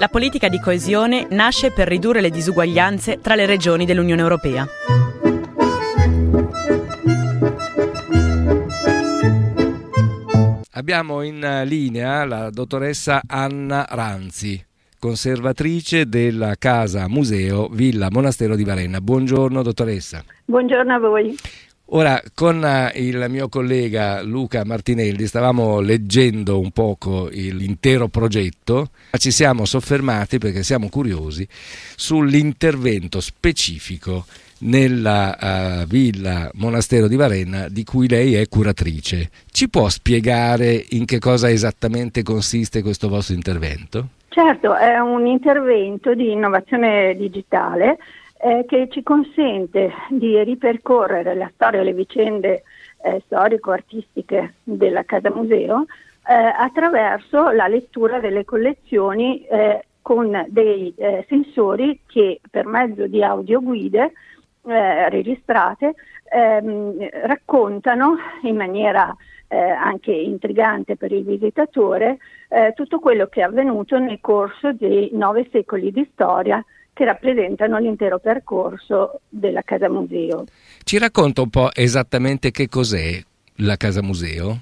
La 0.00 0.08
politica 0.08 0.48
di 0.48 0.58
coesione 0.58 1.26
nasce 1.28 1.72
per 1.72 1.86
ridurre 1.86 2.22
le 2.22 2.30
disuguaglianze 2.30 3.20
tra 3.20 3.34
le 3.34 3.44
regioni 3.44 3.84
dell'Unione 3.84 4.22
Europea. 4.22 4.66
Abbiamo 10.70 11.20
in 11.20 11.64
linea 11.66 12.24
la 12.24 12.48
dottoressa 12.48 13.20
Anna 13.26 13.84
Ranzi, 13.90 14.64
conservatrice 14.98 16.08
della 16.08 16.54
casa 16.58 17.06
museo 17.06 17.68
Villa 17.68 18.08
Monastero 18.10 18.56
di 18.56 18.64
Varenna. 18.64 19.02
Buongiorno 19.02 19.62
dottoressa. 19.62 20.24
Buongiorno 20.46 20.94
a 20.94 20.98
voi. 20.98 21.36
Ora, 21.92 22.20
con 22.34 22.64
eh, 22.64 22.92
il 23.00 23.26
mio 23.28 23.48
collega 23.48 24.22
Luca 24.22 24.64
Martinelli 24.64 25.26
stavamo 25.26 25.80
leggendo 25.80 26.60
un 26.60 26.70
poco 26.70 27.28
l'intero 27.32 28.06
progetto, 28.06 28.90
ma 29.10 29.18
ci 29.18 29.32
siamo 29.32 29.64
soffermati 29.64 30.38
perché 30.38 30.62
siamo 30.62 30.88
curiosi 30.88 31.46
sull'intervento 31.50 33.20
specifico 33.20 34.24
nella 34.60 35.80
uh, 35.82 35.86
villa 35.86 36.48
Monastero 36.54 37.08
di 37.08 37.16
Varenna 37.16 37.68
di 37.68 37.82
cui 37.82 38.08
lei 38.08 38.34
è 38.34 38.46
curatrice. 38.48 39.30
Ci 39.50 39.68
può 39.68 39.88
spiegare 39.88 40.84
in 40.90 41.06
che 41.06 41.18
cosa 41.18 41.50
esattamente 41.50 42.22
consiste 42.22 42.82
questo 42.82 43.08
vostro 43.08 43.34
intervento? 43.34 44.10
Certo, 44.28 44.76
è 44.76 44.96
un 44.98 45.26
intervento 45.26 46.14
di 46.14 46.30
innovazione 46.30 47.16
digitale 47.16 47.98
eh, 48.42 48.64
che 48.66 48.88
ci 48.90 49.02
consente 49.02 49.92
di 50.08 50.42
ripercorrere 50.42 51.34
la 51.34 51.50
storia 51.54 51.80
e 51.80 51.84
le 51.84 51.92
vicende 51.92 52.62
eh, 53.02 53.22
storico-artistiche 53.26 54.54
della 54.62 55.04
Casa 55.04 55.30
Museo 55.30 55.84
eh, 56.26 56.34
attraverso 56.34 57.50
la 57.50 57.66
lettura 57.66 58.18
delle 58.18 58.44
collezioni 58.44 59.44
eh, 59.44 59.84
con 60.02 60.46
dei 60.48 60.92
eh, 60.96 61.24
sensori 61.28 62.00
che 62.06 62.40
per 62.50 62.66
mezzo 62.66 63.06
di 63.06 63.22
audioguide 63.22 64.12
eh, 64.66 65.08
registrate 65.08 65.94
ehm, 66.24 67.08
raccontano 67.24 68.16
in 68.42 68.56
maniera 68.56 69.14
eh, 69.48 69.58
anche 69.58 70.12
intrigante 70.12 70.96
per 70.96 71.12
il 71.12 71.24
visitatore 71.24 72.18
eh, 72.48 72.72
tutto 72.74 73.00
quello 73.00 73.26
che 73.26 73.40
è 73.40 73.44
avvenuto 73.44 73.98
nel 73.98 74.20
corso 74.20 74.72
dei 74.72 75.10
nove 75.12 75.48
secoli 75.50 75.90
di 75.90 76.08
storia 76.12 76.64
che 77.00 77.06
rappresentano 77.06 77.78
l'intero 77.78 78.18
percorso 78.18 79.20
della 79.26 79.62
Casa 79.62 79.88
Museo. 79.88 80.44
Ci 80.84 80.98
racconta 80.98 81.40
un 81.40 81.48
po' 81.48 81.70
esattamente 81.72 82.50
che 82.50 82.68
cos'è 82.68 83.18
la 83.56 83.78
Casa 83.78 84.02
Museo? 84.02 84.58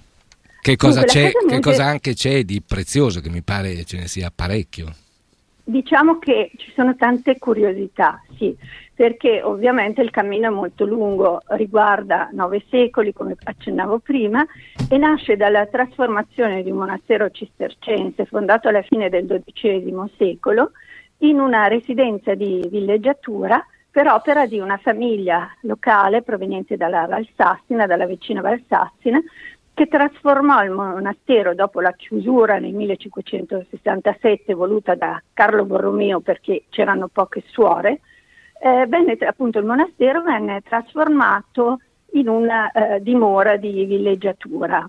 Che 0.61 0.77
cosa, 0.77 1.01
Dunque, 1.01 1.21
c'è, 1.21 1.31
che 1.33 1.43
Museo... 1.43 1.61
cosa 1.61 1.85
anche 1.87 2.15
c'è 2.15 2.45
di 2.45 2.63
prezioso, 2.65 3.19
che 3.19 3.29
mi 3.29 3.43
pare 3.43 3.83
ce 3.83 3.97
ne 3.97 4.07
sia 4.07 4.31
parecchio? 4.33 4.87
Diciamo 5.65 6.21
che 6.21 6.53
ci 6.59 6.71
sono 6.77 6.95
tante 6.95 7.39
curiosità, 7.39 8.23
sì, 8.37 8.57
perché 8.95 9.43
ovviamente 9.43 10.01
il 10.01 10.11
cammino 10.11 10.47
è 10.47 10.55
molto 10.55 10.85
lungo, 10.85 11.43
riguarda 11.49 12.29
nove 12.33 12.63
secoli, 12.71 13.13
come 13.13 13.35
accennavo 13.43 13.99
prima, 13.99 14.47
e 14.89 14.97
nasce 14.97 15.35
dalla 15.35 15.67
trasformazione 15.67 16.63
di 16.63 16.71
un 16.71 16.77
monastero 16.79 17.31
cistercense 17.31 18.27
fondato 18.27 18.69
alla 18.69 18.83
fine 18.83 19.09
del 19.09 19.27
XII 19.45 19.93
secolo 20.17 20.71
in 21.19 21.41
una 21.41 21.67
residenza 21.67 22.35
di 22.35 22.67
villeggiatura 22.71 23.65
per 23.91 24.07
opera 24.07 24.47
di 24.47 24.61
una 24.61 24.77
famiglia 24.77 25.51
locale 25.63 26.23
proveniente 26.23 26.77
dalla 26.77 27.07
Valsassina, 27.07 27.87
dalla 27.87 28.07
vicina 28.07 28.41
Valsassina, 28.41 29.21
che 29.75 29.87
trasformò 29.87 30.63
il 30.65 30.71
monastero 30.71 31.55
dopo 31.55 31.81
la 31.81 31.93
chiusura 31.93 32.59
nel 32.59 32.75
1567 32.75 34.55
voluta 34.55 34.95
da 34.95 35.21
Carlo 35.33 35.65
Borromeo 35.65 36.21
perché 36.21 36.65
c'erano 36.69 37.09
poche 37.09 37.43
suore, 37.47 38.01
eh, 38.61 38.87
venne, 38.87 39.17
appunto 39.21 39.59
il 39.59 39.65
monastero 39.65 40.23
venne 40.23 40.63
trasformato 40.63 41.81
in 42.13 42.29
una 42.29 42.71
eh, 42.73 43.01
dimora 43.03 43.57
di 43.57 43.85
villeggiatura 43.85 44.89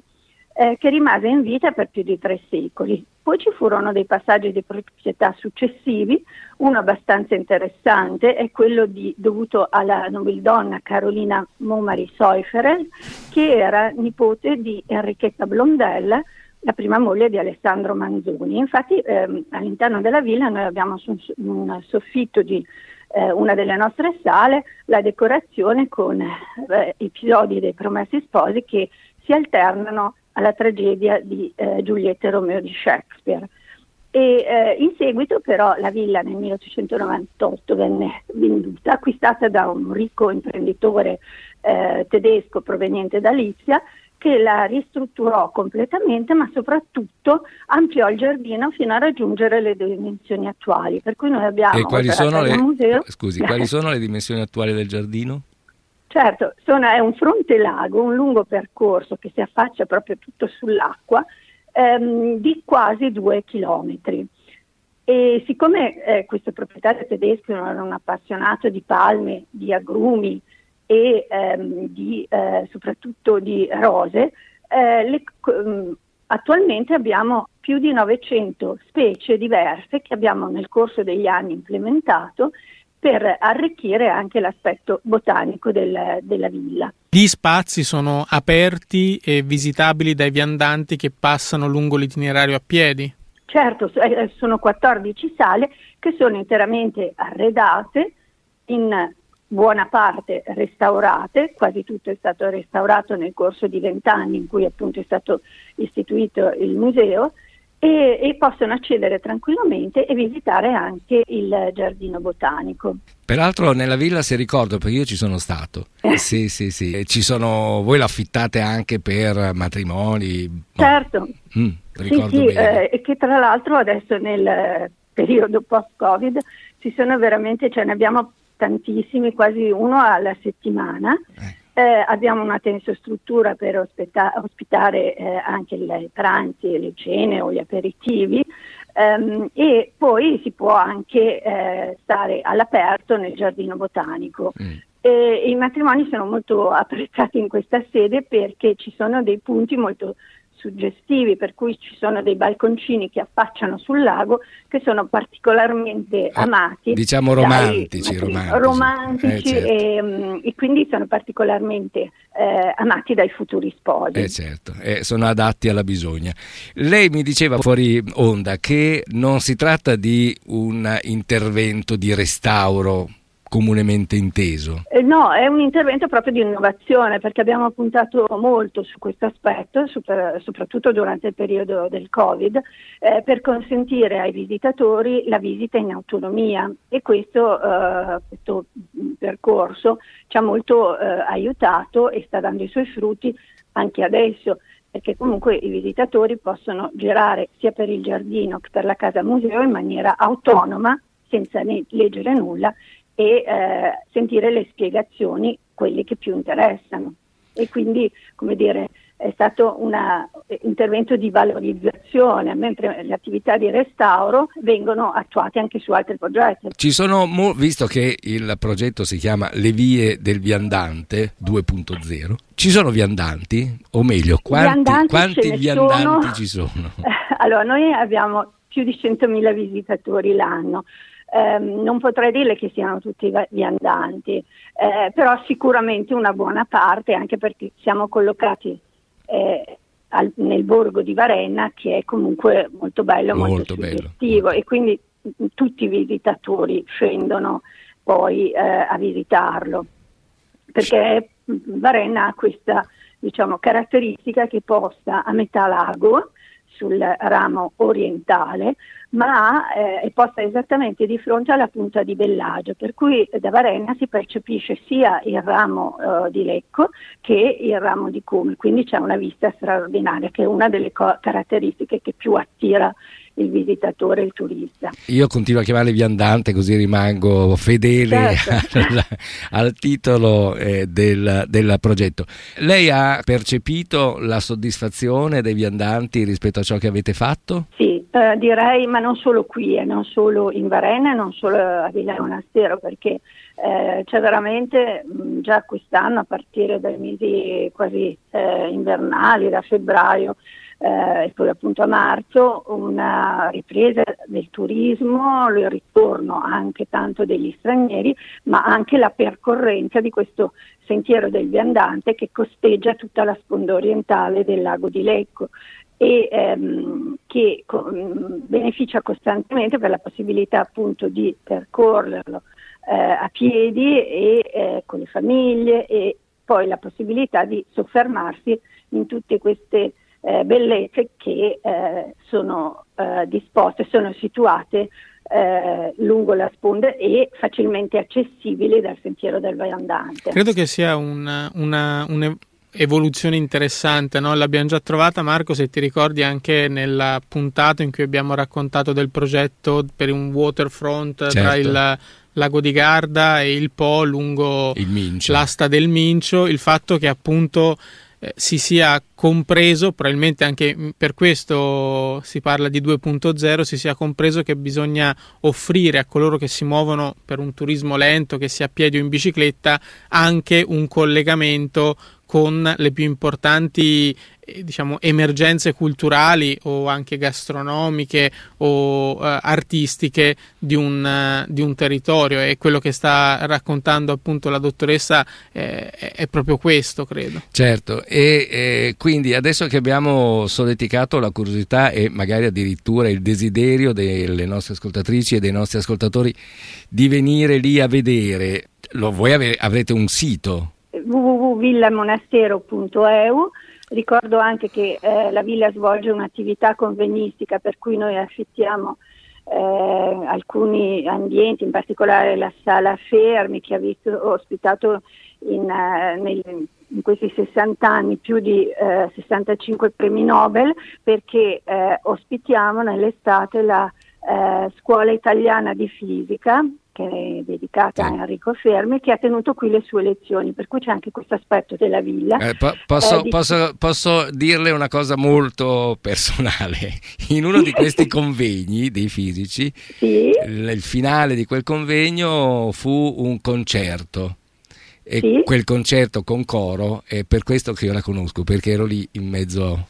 eh, 0.59 0.75
che 0.77 0.89
rimase 0.89 1.29
in 1.29 1.41
vita 1.41 1.71
per 1.71 1.87
più 1.87 2.03
di 2.03 2.19
tre 2.19 2.41
secoli. 2.49 3.05
Poi 3.23 3.37
ci 3.37 3.49
furono 3.51 3.93
dei 3.93 4.03
passaggi 4.03 4.51
di 4.51 4.61
proprietà 4.61 5.33
successivi, 5.37 6.21
uno 6.57 6.79
abbastanza 6.79 7.33
interessante 7.33 8.35
è 8.35 8.51
quello 8.51 8.85
di, 8.85 9.13
dovuto 9.15 9.67
alla 9.69 10.07
nobildonna 10.09 10.81
Carolina 10.83 11.47
Momari 11.57 12.11
Seuferel, 12.13 12.89
che 13.31 13.55
era 13.55 13.87
nipote 13.87 14.57
di 14.57 14.83
Enrichetta 14.85 15.45
Blondella, 15.45 16.21
la 16.59 16.73
prima 16.73 16.99
moglie 16.99 17.29
di 17.29 17.37
Alessandro 17.37 17.95
Manzoni. 17.95 18.57
Infatti 18.57 18.99
ehm, 18.99 19.45
all'interno 19.51 20.01
della 20.01 20.19
villa 20.19 20.49
noi 20.49 20.63
abbiamo 20.63 20.97
su 20.97 21.17
un 21.37 21.81
soffitto 21.87 22.41
di 22.41 22.65
eh, 23.11 23.31
una 23.31 23.53
delle 23.53 23.77
nostre 23.77 24.19
sale 24.21 24.65
la 24.87 24.99
decorazione 24.99 25.87
con 25.87 26.19
eh, 26.19 26.95
episodi 26.97 27.61
dei 27.61 27.73
Promessi 27.73 28.19
Sposi 28.25 28.65
che 28.65 28.89
si 29.23 29.31
alternano 29.31 30.15
alla 30.33 30.53
tragedia 30.53 31.19
di 31.21 31.51
eh, 31.55 31.81
Giulietta 31.83 32.27
e 32.27 32.31
Romeo 32.31 32.61
di 32.61 32.71
Shakespeare. 32.73 33.47
E, 34.11 34.19
eh, 34.19 34.75
in 34.79 34.93
seguito 34.97 35.39
però 35.39 35.75
la 35.77 35.91
villa 35.91 36.21
nel 36.21 36.35
1898 36.35 37.75
venne 37.75 38.23
venduta, 38.33 38.93
acquistata 38.93 39.49
da 39.49 39.67
un 39.67 39.93
ricco 39.93 40.31
imprenditore 40.31 41.19
eh, 41.61 42.07
tedesco 42.09 42.61
proveniente 42.61 43.19
da 43.19 43.29
Lipsia 43.29 43.81
che 44.17 44.37
la 44.37 44.65
ristrutturò 44.65 45.49
completamente 45.51 46.33
ma 46.33 46.49
soprattutto 46.53 47.43
ampliò 47.67 48.09
il 48.09 48.17
giardino 48.17 48.69
fino 48.71 48.93
a 48.93 48.97
raggiungere 48.97 49.61
le 49.61 49.75
dimensioni 49.75 50.47
attuali. 50.47 51.01
Per 51.01 51.15
cui 51.15 51.29
noi 51.29 51.45
abbiamo... 51.45 51.77
E 51.77 51.83
quali 51.83 52.09
sono, 52.09 52.41
le, 52.41 52.57
museo, 52.57 53.01
scusi, 53.05 53.39
quali 53.39 53.65
sono 53.65 53.89
le 53.89 53.99
dimensioni 53.99 54.41
attuali 54.41 54.73
del 54.73 54.87
giardino? 54.87 55.41
Certo, 56.11 56.55
sono, 56.65 56.89
è 56.89 56.97
un 56.97 57.13
fronte 57.13 57.59
lago, 57.59 58.01
un 58.01 58.15
lungo 58.15 58.43
percorso 58.43 59.15
che 59.17 59.29
si 59.31 59.41
affaccia 59.41 59.85
proprio 59.85 60.17
tutto 60.17 60.47
sull'acqua 60.47 61.23
ehm, 61.71 62.37
di 62.37 62.63
quasi 62.65 63.11
due 63.11 63.43
chilometri. 63.43 64.25
E 65.03 65.43
siccome 65.45 66.03
eh, 66.03 66.25
questo 66.25 66.51
proprietario 66.51 67.05
tedesco 67.05 67.51
era 67.51 67.83
un 67.83 67.91
appassionato 67.91 68.69
di 68.69 68.81
palme, 68.81 69.45
di 69.51 69.71
agrumi 69.71 70.41
e 70.87 71.27
ehm, 71.29 71.89
di, 71.89 72.25
eh, 72.27 72.67
soprattutto 72.71 73.37
di 73.37 73.69
rose, 73.71 74.31
eh, 74.67 75.07
le, 75.07 75.23
um, 75.45 75.95
attualmente 76.25 76.95
abbiamo 76.95 77.49
più 77.59 77.77
di 77.77 77.93
900 77.93 78.79
specie 78.87 79.37
diverse 79.37 80.01
che 80.01 80.15
abbiamo 80.15 80.47
nel 80.47 80.69
corso 80.69 81.03
degli 81.03 81.27
anni 81.27 81.53
implementato 81.53 82.49
per 82.99 83.37
arricchire 83.39 84.09
anche 84.09 84.41
l'aspetto 84.41 84.99
botanico 85.03 85.71
del, 85.71 86.19
della 86.21 86.49
villa. 86.49 86.93
Gli 87.09 87.27
spazi 87.27 87.83
sono 87.83 88.25
aperti 88.27 89.17
e 89.23 89.41
visitabili 89.41 90.13
dai 90.13 90.31
viandanti 90.31 90.97
che 90.97 91.09
passano 91.17 91.67
lungo 91.67 91.95
l'itinerario 91.95 92.55
a 92.55 92.61
piedi? 92.65 93.11
Certo, 93.45 93.91
eh, 93.93 94.31
sono 94.35 94.59
14 94.59 95.33
sale 95.35 95.71
che 95.97 96.13
sono 96.17 96.35
interamente 96.35 97.13
arredate, 97.15 98.13
in 98.65 99.13
buona 99.47 99.87
parte 99.87 100.43
restaurate, 100.45 101.53
quasi 101.55 101.83
tutto 101.83 102.11
è 102.11 102.15
stato 102.19 102.47
restaurato 102.49 103.15
nel 103.15 103.33
corso 103.33 103.65
di 103.65 103.79
vent'anni 103.79 104.37
in 104.37 104.47
cui 104.47 104.65
appunto 104.65 104.99
è 104.99 105.03
stato 105.03 105.41
istituito 105.75 106.51
il 106.51 106.75
museo 106.75 107.33
e, 107.79 108.19
e, 108.21 108.35
possono 108.37 108.73
accedere 108.73 109.19
tranquillamente 109.19 110.05
e 110.05 110.13
visitare 110.13 110.73
anche 110.73 111.23
il 111.27 111.71
giardino 111.73 112.19
botanico. 112.19 112.97
Peraltro 113.25 113.71
nella 113.71 113.95
villa, 113.95 114.21
se 114.21 114.35
ricordo, 114.35 114.77
perché 114.77 114.97
io 114.97 115.05
ci 115.05 115.15
sono 115.15 115.37
stato, 115.37 115.87
eh. 116.01 116.17
sì, 116.17 116.49
sì, 116.49 116.71
sì, 116.71 117.05
ci 117.05 117.21
sono, 117.21 117.81
voi 117.81 117.97
l'affittate 117.97 118.59
anche 118.59 118.99
per 118.99 119.53
matrimoni? 119.53 120.63
Certo, 120.75 121.27
mm, 121.57 121.69
sì, 121.93 122.25
sì, 122.29 122.45
eh, 122.47 123.01
che 123.03 123.15
tra 123.15 123.39
l'altro 123.39 123.77
adesso 123.77 124.17
nel 124.17 124.91
periodo 125.13 125.61
post-Covid 125.61 126.37
ci 126.79 126.93
sono 126.97 127.17
veramente, 127.17 127.69
cioè 127.69 127.85
ne 127.85 127.93
abbiamo 127.93 128.33
tantissimi, 128.57 129.33
quasi 129.33 129.69
uno 129.71 130.01
alla 130.03 130.35
settimana. 130.41 131.13
Eh 131.37 131.58
eh, 131.79 132.03
abbiamo 132.05 132.43
una 132.43 132.59
tensostruttura 132.59 133.55
per 133.55 133.79
ospita- 133.79 134.33
ospitare 134.43 135.15
eh, 135.15 135.35
anche 135.37 135.75
i 135.75 136.09
pranzi, 136.11 136.77
le 136.77 136.91
cene 136.93 137.39
o 137.39 137.53
gli 137.53 137.57
aperitivi. 137.57 138.43
Um, 138.91 139.49
e 139.53 139.93
poi 139.95 140.41
si 140.43 140.51
può 140.51 140.73
anche 140.73 141.41
eh, 141.41 141.97
stare 142.03 142.41
all'aperto 142.41 143.15
nel 143.15 143.33
giardino 143.33 143.77
botanico. 143.77 144.51
Mm. 144.61 144.73
Eh, 144.99 145.43
I 145.45 145.55
matrimoni 145.55 146.09
sono 146.11 146.25
molto 146.25 146.67
apprezzati 146.71 147.37
in 147.37 147.47
questa 147.47 147.81
sede 147.91 148.23
perché 148.23 148.75
ci 148.75 148.93
sono 148.97 149.23
dei 149.23 149.39
punti 149.39 149.77
molto 149.77 150.15
suggestivi, 150.59 151.37
per 151.37 151.55
cui 151.55 151.77
ci 151.79 151.95
sono 151.97 152.21
dei 152.21 152.35
balconcini 152.35 153.09
che 153.09 153.21
affacciano 153.21 153.77
sul 153.77 154.03
lago 154.03 154.41
che 154.67 154.81
sono 154.83 155.07
particolarmente 155.07 156.27
eh, 156.27 156.31
amati. 156.33 156.93
Diciamo 156.93 157.33
romantici, 157.33 158.11
dai, 158.11 158.19
romantici. 158.19 158.59
romantici 158.59 159.35
eh, 159.35 159.41
certo. 159.41 159.67
e, 159.71 160.01
mm, 160.01 160.37
e, 160.43 160.55
quindi 160.55 160.87
sono 160.91 161.07
particolarmente 161.07 161.99
eh, 161.99 162.73
amati 162.75 163.13
dai 163.13 163.29
futuri 163.29 163.73
sposi. 163.77 164.19
Eh 164.19 164.29
certo, 164.29 164.73
sono 165.01 165.25
adatti 165.25 165.69
alla 165.69 165.83
bisogna. 165.83 166.33
Lei 166.73 167.09
mi 167.09 167.23
diceva 167.23 167.57
fuori 167.57 168.01
onda 168.15 168.57
che 168.57 169.03
non 169.07 169.39
si 169.39 169.55
tratta 169.55 169.95
di 169.95 170.35
un 170.47 170.97
intervento 171.03 171.95
di 171.95 172.13
restauro 172.13 173.07
comunemente 173.49 174.15
inteso? 174.15 174.83
Eh, 174.89 175.01
no, 175.01 175.33
è 175.33 175.47
un 175.47 175.59
intervento 175.59 176.07
proprio 176.07 176.31
di 176.31 176.41
innovazione 176.41 177.19
perché 177.19 177.41
abbiamo 177.41 177.71
puntato 177.71 178.25
molto 178.39 178.83
su 178.83 178.97
questo 178.99 179.25
aspetto, 179.25 179.87
super, 179.87 180.41
soprattutto 180.41 180.91
durante 180.91 181.27
il 181.27 181.33
periodo 181.33 181.87
del 181.89 182.09
Covid, 182.09 182.61
eh, 182.99 183.21
per 183.25 183.41
consentire 183.41 184.19
ai 184.19 184.31
visitatori 184.31 185.23
la 185.27 185.39
visita 185.39 185.77
in 185.77 185.91
autonomia 185.91 186.71
e 186.87 187.01
questo, 187.01 187.61
eh, 187.61 188.21
questo 188.27 188.65
percorso 189.17 189.97
ci 190.27 190.37
ha 190.37 190.41
molto 190.41 190.97
eh, 190.97 191.05
aiutato 191.05 192.09
e 192.09 192.23
sta 192.27 192.39
dando 192.39 192.63
i 192.63 192.67
suoi 192.69 192.85
frutti 192.85 193.35
anche 193.73 194.03
adesso 194.03 194.59
perché 194.91 195.15
comunque 195.15 195.55
i 195.55 195.69
visitatori 195.69 196.37
possono 196.37 196.89
girare 196.93 197.49
sia 197.59 197.71
per 197.71 197.89
il 197.89 198.01
giardino 198.01 198.59
che 198.59 198.69
per 198.71 198.85
la 198.85 198.95
casa 198.95 199.23
museo 199.23 199.61
in 199.61 199.69
maniera 199.69 200.17
autonoma 200.17 200.99
senza 201.29 201.61
leggere 201.63 202.33
nulla 202.33 202.73
e 203.19 203.43
eh, 203.45 203.91
sentire 204.13 204.49
le 204.49 204.65
spiegazioni, 204.69 205.59
quelle 205.73 206.05
che 206.05 206.15
più 206.15 206.33
interessano. 206.33 207.15
E 207.51 207.67
quindi, 207.67 208.09
come 208.33 208.55
dire, 208.55 208.87
è 209.17 209.29
stato 209.33 209.75
un 209.79 209.93
intervento 210.61 211.17
di 211.17 211.29
valorizzazione, 211.29 212.55
mentre 212.55 213.03
le 213.03 213.13
attività 213.13 213.57
di 213.57 213.69
restauro 213.69 214.47
vengono 214.61 215.11
attuate 215.11 215.59
anche 215.59 215.79
su 215.79 215.91
altri 215.91 216.17
progetti. 216.17 216.69
Ci 216.73 216.91
sono, 216.91 217.27
visto 217.53 217.87
che 217.87 218.15
il 218.17 218.55
progetto 218.57 219.03
si 219.03 219.17
chiama 219.17 219.49
Le 219.51 219.73
vie 219.73 220.21
del 220.21 220.39
viandante 220.39 221.33
2.0, 221.43 222.35
ci 222.55 222.69
sono 222.69 222.89
viandanti? 222.89 223.79
O 223.91 224.03
meglio, 224.03 224.39
quanti 224.41 224.81
viandanti, 224.81 225.07
quanti 225.07 225.51
viandanti 225.57 226.01
sono... 226.01 226.33
ci 226.33 226.45
sono? 226.45 226.91
Allora, 227.41 227.63
noi 227.63 227.93
abbiamo 227.93 228.51
più 228.67 228.83
di 228.83 228.97
100.000 229.01 229.53
visitatori 229.53 230.35
l'anno 230.35 230.83
eh, 231.31 231.59
non 231.59 231.99
potrei 231.99 232.31
dire 232.31 232.55
che 232.55 232.71
siano 232.73 232.99
tutti 232.99 233.31
viandanti, 233.49 234.37
eh, 234.37 235.11
però 235.13 235.41
sicuramente 235.45 236.13
una 236.13 236.33
buona 236.33 236.65
parte, 236.65 237.13
anche 237.13 237.37
perché 237.37 237.71
siamo 237.77 238.07
collocati 238.07 238.79
eh, 239.25 239.77
al, 240.09 240.31
nel 240.35 240.63
borgo 240.63 241.01
di 241.01 241.13
Varenna, 241.13 241.71
che 241.75 241.97
è 241.97 242.03
comunque 242.03 242.69
molto 242.77 243.03
bello, 243.03 243.35
molto, 243.35 243.75
molto 243.75 243.75
bello. 243.75 244.49
e 244.51 244.63
quindi 244.63 244.99
tutti 245.53 245.83
i 245.83 245.87
visitatori 245.87 246.83
scendono 246.87 247.61
poi 248.01 248.51
eh, 248.51 248.59
a 248.59 248.97
visitarlo, 248.97 249.85
perché 250.71 251.29
Varenna 251.45 252.27
ha 252.27 252.33
questa 252.33 252.83
diciamo, 253.19 253.57
caratteristica 253.59 254.47
che 254.47 254.61
posta 254.61 255.23
a 255.23 255.31
metà 255.31 255.67
lago 255.67 256.31
sul 256.79 256.97
ramo 256.97 257.73
orientale, 257.77 258.75
ma 259.09 259.73
eh, 259.73 259.99
è 259.99 260.11
posta 260.11 260.41
esattamente 260.41 261.05
di 261.05 261.17
fronte 261.17 261.51
alla 261.51 261.67
punta 261.67 262.03
di 262.03 262.15
Bellagio, 262.15 262.73
per 262.75 262.93
cui 262.93 263.27
da 263.37 263.49
Varenna 263.49 263.93
si 263.97 264.07
percepisce 264.07 264.79
sia 264.85 265.19
il 265.25 265.41
ramo 265.41 265.97
eh, 265.97 266.31
di 266.31 266.45
Lecco 266.45 266.89
che 267.19 267.57
il 267.59 267.77
ramo 267.81 268.09
di 268.09 268.23
Cume, 268.23 268.55
quindi 268.55 268.85
c'è 268.85 268.97
una 268.97 269.17
vista 269.17 269.51
straordinaria 269.57 270.29
che 270.29 270.43
è 270.43 270.45
una 270.45 270.69
delle 270.69 270.93
co- 270.93 271.17
caratteristiche 271.19 272.01
che 272.01 272.13
più 272.15 272.33
attira 272.33 272.93
il 273.35 273.49
visitatore, 273.49 274.23
il 274.23 274.31
turista. 274.33 274.89
Io 275.07 275.27
continuo 275.27 275.61
a 275.61 275.63
chiamarli 275.63 275.91
viandante 275.91 276.53
così 276.53 276.75
rimango 276.75 277.55
fedele 277.55 278.35
certo. 278.35 278.77
al, 278.79 279.03
al, 279.51 279.73
titolo 279.73 280.55
eh, 280.55 280.85
del, 280.87 281.45
del, 281.47 281.77
progetto. 281.79 282.25
Lei 282.57 282.89
ha 282.89 283.21
percepito 283.23 284.17
la 284.19 284.39
soddisfazione 284.39 285.41
dei 285.41 285.53
viandanti 285.53 286.23
rispetto 286.23 286.59
a 286.59 286.63
ciò 286.63 286.77
che 286.77 286.87
avete 286.87 287.13
fatto? 287.13 287.67
Sì, 287.75 288.05
eh, 288.11 288.37
direi, 288.37 288.87
ma 288.87 288.99
non 288.99 289.15
solo 289.15 289.43
qui, 289.43 289.77
eh, 289.77 289.85
non 289.85 290.03
solo 290.03 290.51
in 290.51 290.67
Varenna, 290.67 291.13
non 291.13 291.31
solo 291.33 291.57
a 291.57 291.89
Villa 291.93 292.15
Monastero, 292.19 292.77
perché 292.77 293.19
eh, 293.55 294.03
c'è 294.05 294.19
veramente 294.19 295.03
mh, 295.05 295.41
già 295.41 295.63
quest'anno, 295.63 296.21
a 296.21 296.23
partire 296.23 296.79
dai 296.79 296.97
mesi 296.97 297.69
quasi 297.73 298.17
eh, 298.31 298.67
invernali, 298.69 299.49
da 299.49 299.61
febbraio, 299.61 300.35
eh, 300.81 301.31
poi 301.35 301.49
appunto 301.49 301.81
a 301.81 301.87
marzo 301.87 302.63
una 302.67 303.49
ripresa 303.51 304.01
del 304.27 304.49
turismo, 304.49 305.49
il 305.49 305.69
ritorno 305.69 306.39
anche 306.41 306.87
tanto 306.89 307.25
degli 307.25 307.53
stranieri, 307.59 308.15
ma 308.43 308.63
anche 308.63 308.97
la 308.97 309.09
percorrenza 309.09 309.99
di 309.99 310.09
questo 310.09 310.53
sentiero 310.85 311.29
del 311.29 311.49
viandante 311.49 312.15
che 312.15 312.29
costeggia 312.31 312.95
tutta 312.95 313.25
la 313.25 313.37
sponda 313.41 313.73
orientale 313.73 314.45
del 314.45 314.61
lago 314.61 314.87
di 314.89 315.01
Lecco 315.03 315.49
e 315.97 316.29
ehm, 316.31 317.17
che 317.27 317.63
co- 317.65 317.91
beneficia 317.91 319.01
costantemente 319.01 319.77
per 319.79 319.89
la 319.89 319.97
possibilità 319.97 320.61
appunto 320.61 321.09
di 321.09 321.35
percorrerlo 321.43 322.43
eh, 322.89 322.95
a 322.95 323.29
piedi 323.33 323.99
e 323.99 324.49
eh, 324.51 324.83
con 324.85 324.99
le 324.99 325.07
famiglie 325.07 325.85
e 325.87 326.17
poi 326.45 326.67
la 326.67 326.77
possibilità 326.77 327.43
di 327.43 327.63
soffermarsi 327.69 328.57
in 328.89 329.05
tutte 329.07 329.37
queste 329.39 329.91
eh, 330.21 330.43
bellezze 330.43 331.09
che 331.17 331.59
eh, 331.61 332.15
sono 332.27 332.85
eh, 332.95 333.25
disposte, 333.27 333.87
sono 333.89 334.13
situate 334.13 334.89
eh, 335.31 335.93
lungo 335.97 336.33
la 336.33 336.49
sponda 336.55 336.95
e 336.95 337.29
facilmente 337.39 337.97
accessibili 337.97 338.81
dal 338.81 338.97
sentiero 339.01 339.39
del 339.39 339.55
viandante. 339.55 340.31
Credo 340.31 340.51
che 340.53 340.65
sia 340.65 340.95
una, 340.95 341.51
una, 341.55 342.05
un'evoluzione 342.09 343.35
interessante, 343.35 344.19
no? 344.19 344.33
l'abbiamo 344.33 344.67
già 344.67 344.79
trovata 344.79 345.21
Marco 345.21 345.53
se 345.53 345.69
ti 345.69 345.79
ricordi 345.79 346.23
anche 346.23 346.67
nella 346.67 347.21
puntata 347.25 347.83
in 347.83 347.91
cui 347.91 348.03
abbiamo 348.03 348.33
raccontato 348.33 348.91
del 348.91 349.09
progetto 349.09 349.85
per 349.95 350.11
un 350.11 350.31
waterfront 350.33 351.29
certo. 351.29 351.39
tra 351.39 351.55
il 351.55 351.97
lago 352.33 352.61
di 352.61 352.71
Garda 352.71 353.41
e 353.41 353.53
il 353.53 353.71
Po 353.71 354.03
lungo 354.03 354.73
l'asta 355.27 355.67
del 355.67 355.87
Mincio, 355.87 356.47
il 356.47 356.57
fatto 356.57 356.97
che 356.97 357.07
appunto 357.07 357.77
eh, 358.19 358.33
si 358.35 358.57
sia 358.57 359.01
compreso, 359.15 359.93
probabilmente 359.93 360.43
anche 360.43 360.93
per 360.95 361.13
questo 361.13 362.21
si 362.23 362.41
parla 362.41 362.67
di 362.67 362.81
2.0, 362.81 363.61
si 363.61 363.77
sia 363.77 363.95
compreso 363.95 364.43
che 364.43 364.55
bisogna 364.55 365.15
offrire 365.41 365.99
a 365.99 366.05
coloro 366.05 366.37
che 366.37 366.47
si 366.47 366.65
muovono 366.65 367.15
per 367.23 367.39
un 367.39 367.53
turismo 367.53 367.95
lento, 367.95 368.37
che 368.37 368.49
sia 368.49 368.65
a 368.65 368.71
piedi 368.71 368.97
o 368.97 368.99
in 368.99 369.07
bicicletta, 369.07 369.79
anche 370.09 370.63
un 370.67 370.87
collegamento 370.87 371.95
con 372.25 372.75
le 372.77 372.91
più 372.91 373.05
importanti 373.05 374.15
diciamo, 374.63 374.99
emergenze 374.99 375.73
culturali 375.73 376.57
o 376.63 376.87
anche 376.87 377.17
gastronomiche 377.17 378.31
o 378.57 379.17
uh, 379.17 379.21
artistiche 379.21 380.35
di 380.57 380.75
un, 380.75 381.45
uh, 381.45 381.51
di 381.51 381.61
un, 381.61 381.75
territorio. 381.75 382.41
E 382.41 382.57
quello 382.57 382.79
che 382.79 382.91
sta 382.91 383.45
raccontando 383.45 384.11
appunto 384.11 384.49
la 384.49 384.57
dottoressa 384.57 385.25
eh, 385.51 385.89
è 385.89 386.27
proprio 386.27 386.57
questo 386.57 387.05
credo. 387.05 387.41
Certo. 387.51 388.03
E 388.05 388.47
eh, 388.49 388.95
quindi 388.97 389.33
adesso 389.33 389.67
che 389.67 389.77
abbiamo 389.77 390.47
solleticato 390.47 391.19
la 391.19 391.31
curiosità 391.31 391.91
e 391.91 392.09
magari 392.09 392.45
addirittura 392.45 393.09
il 393.09 393.21
desiderio 393.21 393.93
delle 393.93 394.45
nostre 394.45 394.73
ascoltatrici 394.73 395.35
e 395.35 395.39
dei 395.39 395.51
nostri 395.51 395.77
ascoltatori 395.77 396.33
di 396.87 397.07
venire 397.07 397.57
lì 397.57 397.79
a 397.79 397.87
vedere 397.87 398.69
lo, 398.91 399.11
voi 399.11 399.33
ave- 399.33 399.57
avrete 399.57 399.91
un 399.93 400.07
sito? 400.07 400.71
Www.villamonastero.eu 400.91 403.51
Ricordo 403.89 404.37
anche 404.37 404.69
che 404.69 404.99
eh, 405.01 405.31
la 405.31 405.41
villa 405.41 405.71
svolge 405.71 406.11
un'attività 406.11 406.75
convegnistica 406.75 407.57
per 407.57 407.79
cui 407.79 407.97
noi 407.97 408.17
affittiamo 408.17 408.97
eh, 409.45 410.25
alcuni 410.27 411.07
ambienti, 411.07 411.63
in 411.63 411.71
particolare 411.71 412.35
la 412.35 412.51
sala 412.63 412.95
Fermi 413.09 413.59
che 413.61 413.73
ha 413.73 413.79
visto, 413.79 414.11
ospitato 414.29 415.01
in, 415.39 415.61
uh, 415.61 416.21
nel, 416.21 416.67
in, 416.87 417.01
questi 417.01 417.31
60 417.35 417.87
anni 417.87 418.17
più 418.17 418.39
di 418.39 418.67
uh, 418.67 419.09
65 419.15 419.89
premi 419.91 420.23
Nobel 420.23 420.71
perché 421.01 421.61
uh, 421.63 422.09
ospitiamo 422.09 422.81
nell'estate 422.81 423.61
la 423.61 423.91
scuola 424.75 425.11
italiana 425.13 425.73
di 425.73 425.87
fisica 425.87 426.61
che 427.07 427.39
è 427.39 427.43
dedicata 427.49 428.05
a 428.05 428.13
Enrico 428.13 428.53
Fermi, 428.53 428.99
che 428.99 429.11
ha 429.13 429.17
tenuto 429.17 429.53
qui 429.53 429.69
le 429.69 429.81
sue 429.85 430.03
lezioni, 430.03 430.51
per 430.51 430.67
cui 430.67 430.79
c'è 430.79 430.91
anche 430.91 431.11
questo 431.11 431.35
aspetto 431.35 431.75
della 431.77 432.01
villa. 432.01 432.37
Eh, 432.37 432.55
po- 432.55 432.73
posso, 432.85 433.19
Eh, 433.19 433.23
di- 433.23 433.29
posso- 433.29 433.73
posso 433.77 434.29
dirle 434.31 434.71
una 434.71 434.87
cosa 434.89 435.15
molto 435.15 435.97
personale. 436.01 436.99
In 437.29 437.45
uno 437.45 437.61
di 437.61 437.71
questi 437.71 438.05
convegni 438.07 438.89
dei 438.89 439.07
fisici, 439.07 439.71
Sì, 439.75 440.31
il, 440.45 440.69
il 440.73 440.81
finale 440.81 441.35
di 441.35 441.45
quel 441.45 441.63
convegno 441.63 442.71
fu 442.73 443.15
un 443.17 443.39
concerto. 443.39 444.35
E 445.03 445.19
Sì. 445.21 445.41
quel 445.43 445.63
concerto 445.63 446.23
con 446.23 446.45
coro 446.45 447.03
è 447.07 447.23
per 447.23 447.43
questo 447.43 447.73
che 447.73 447.85
io 447.85 447.93
la 447.93 448.01
conosco, 448.01 448.43
perché 448.43 448.71
ero 448.71 448.85
lì 448.85 449.07
in 449.13 449.27
mezzo 449.27 449.87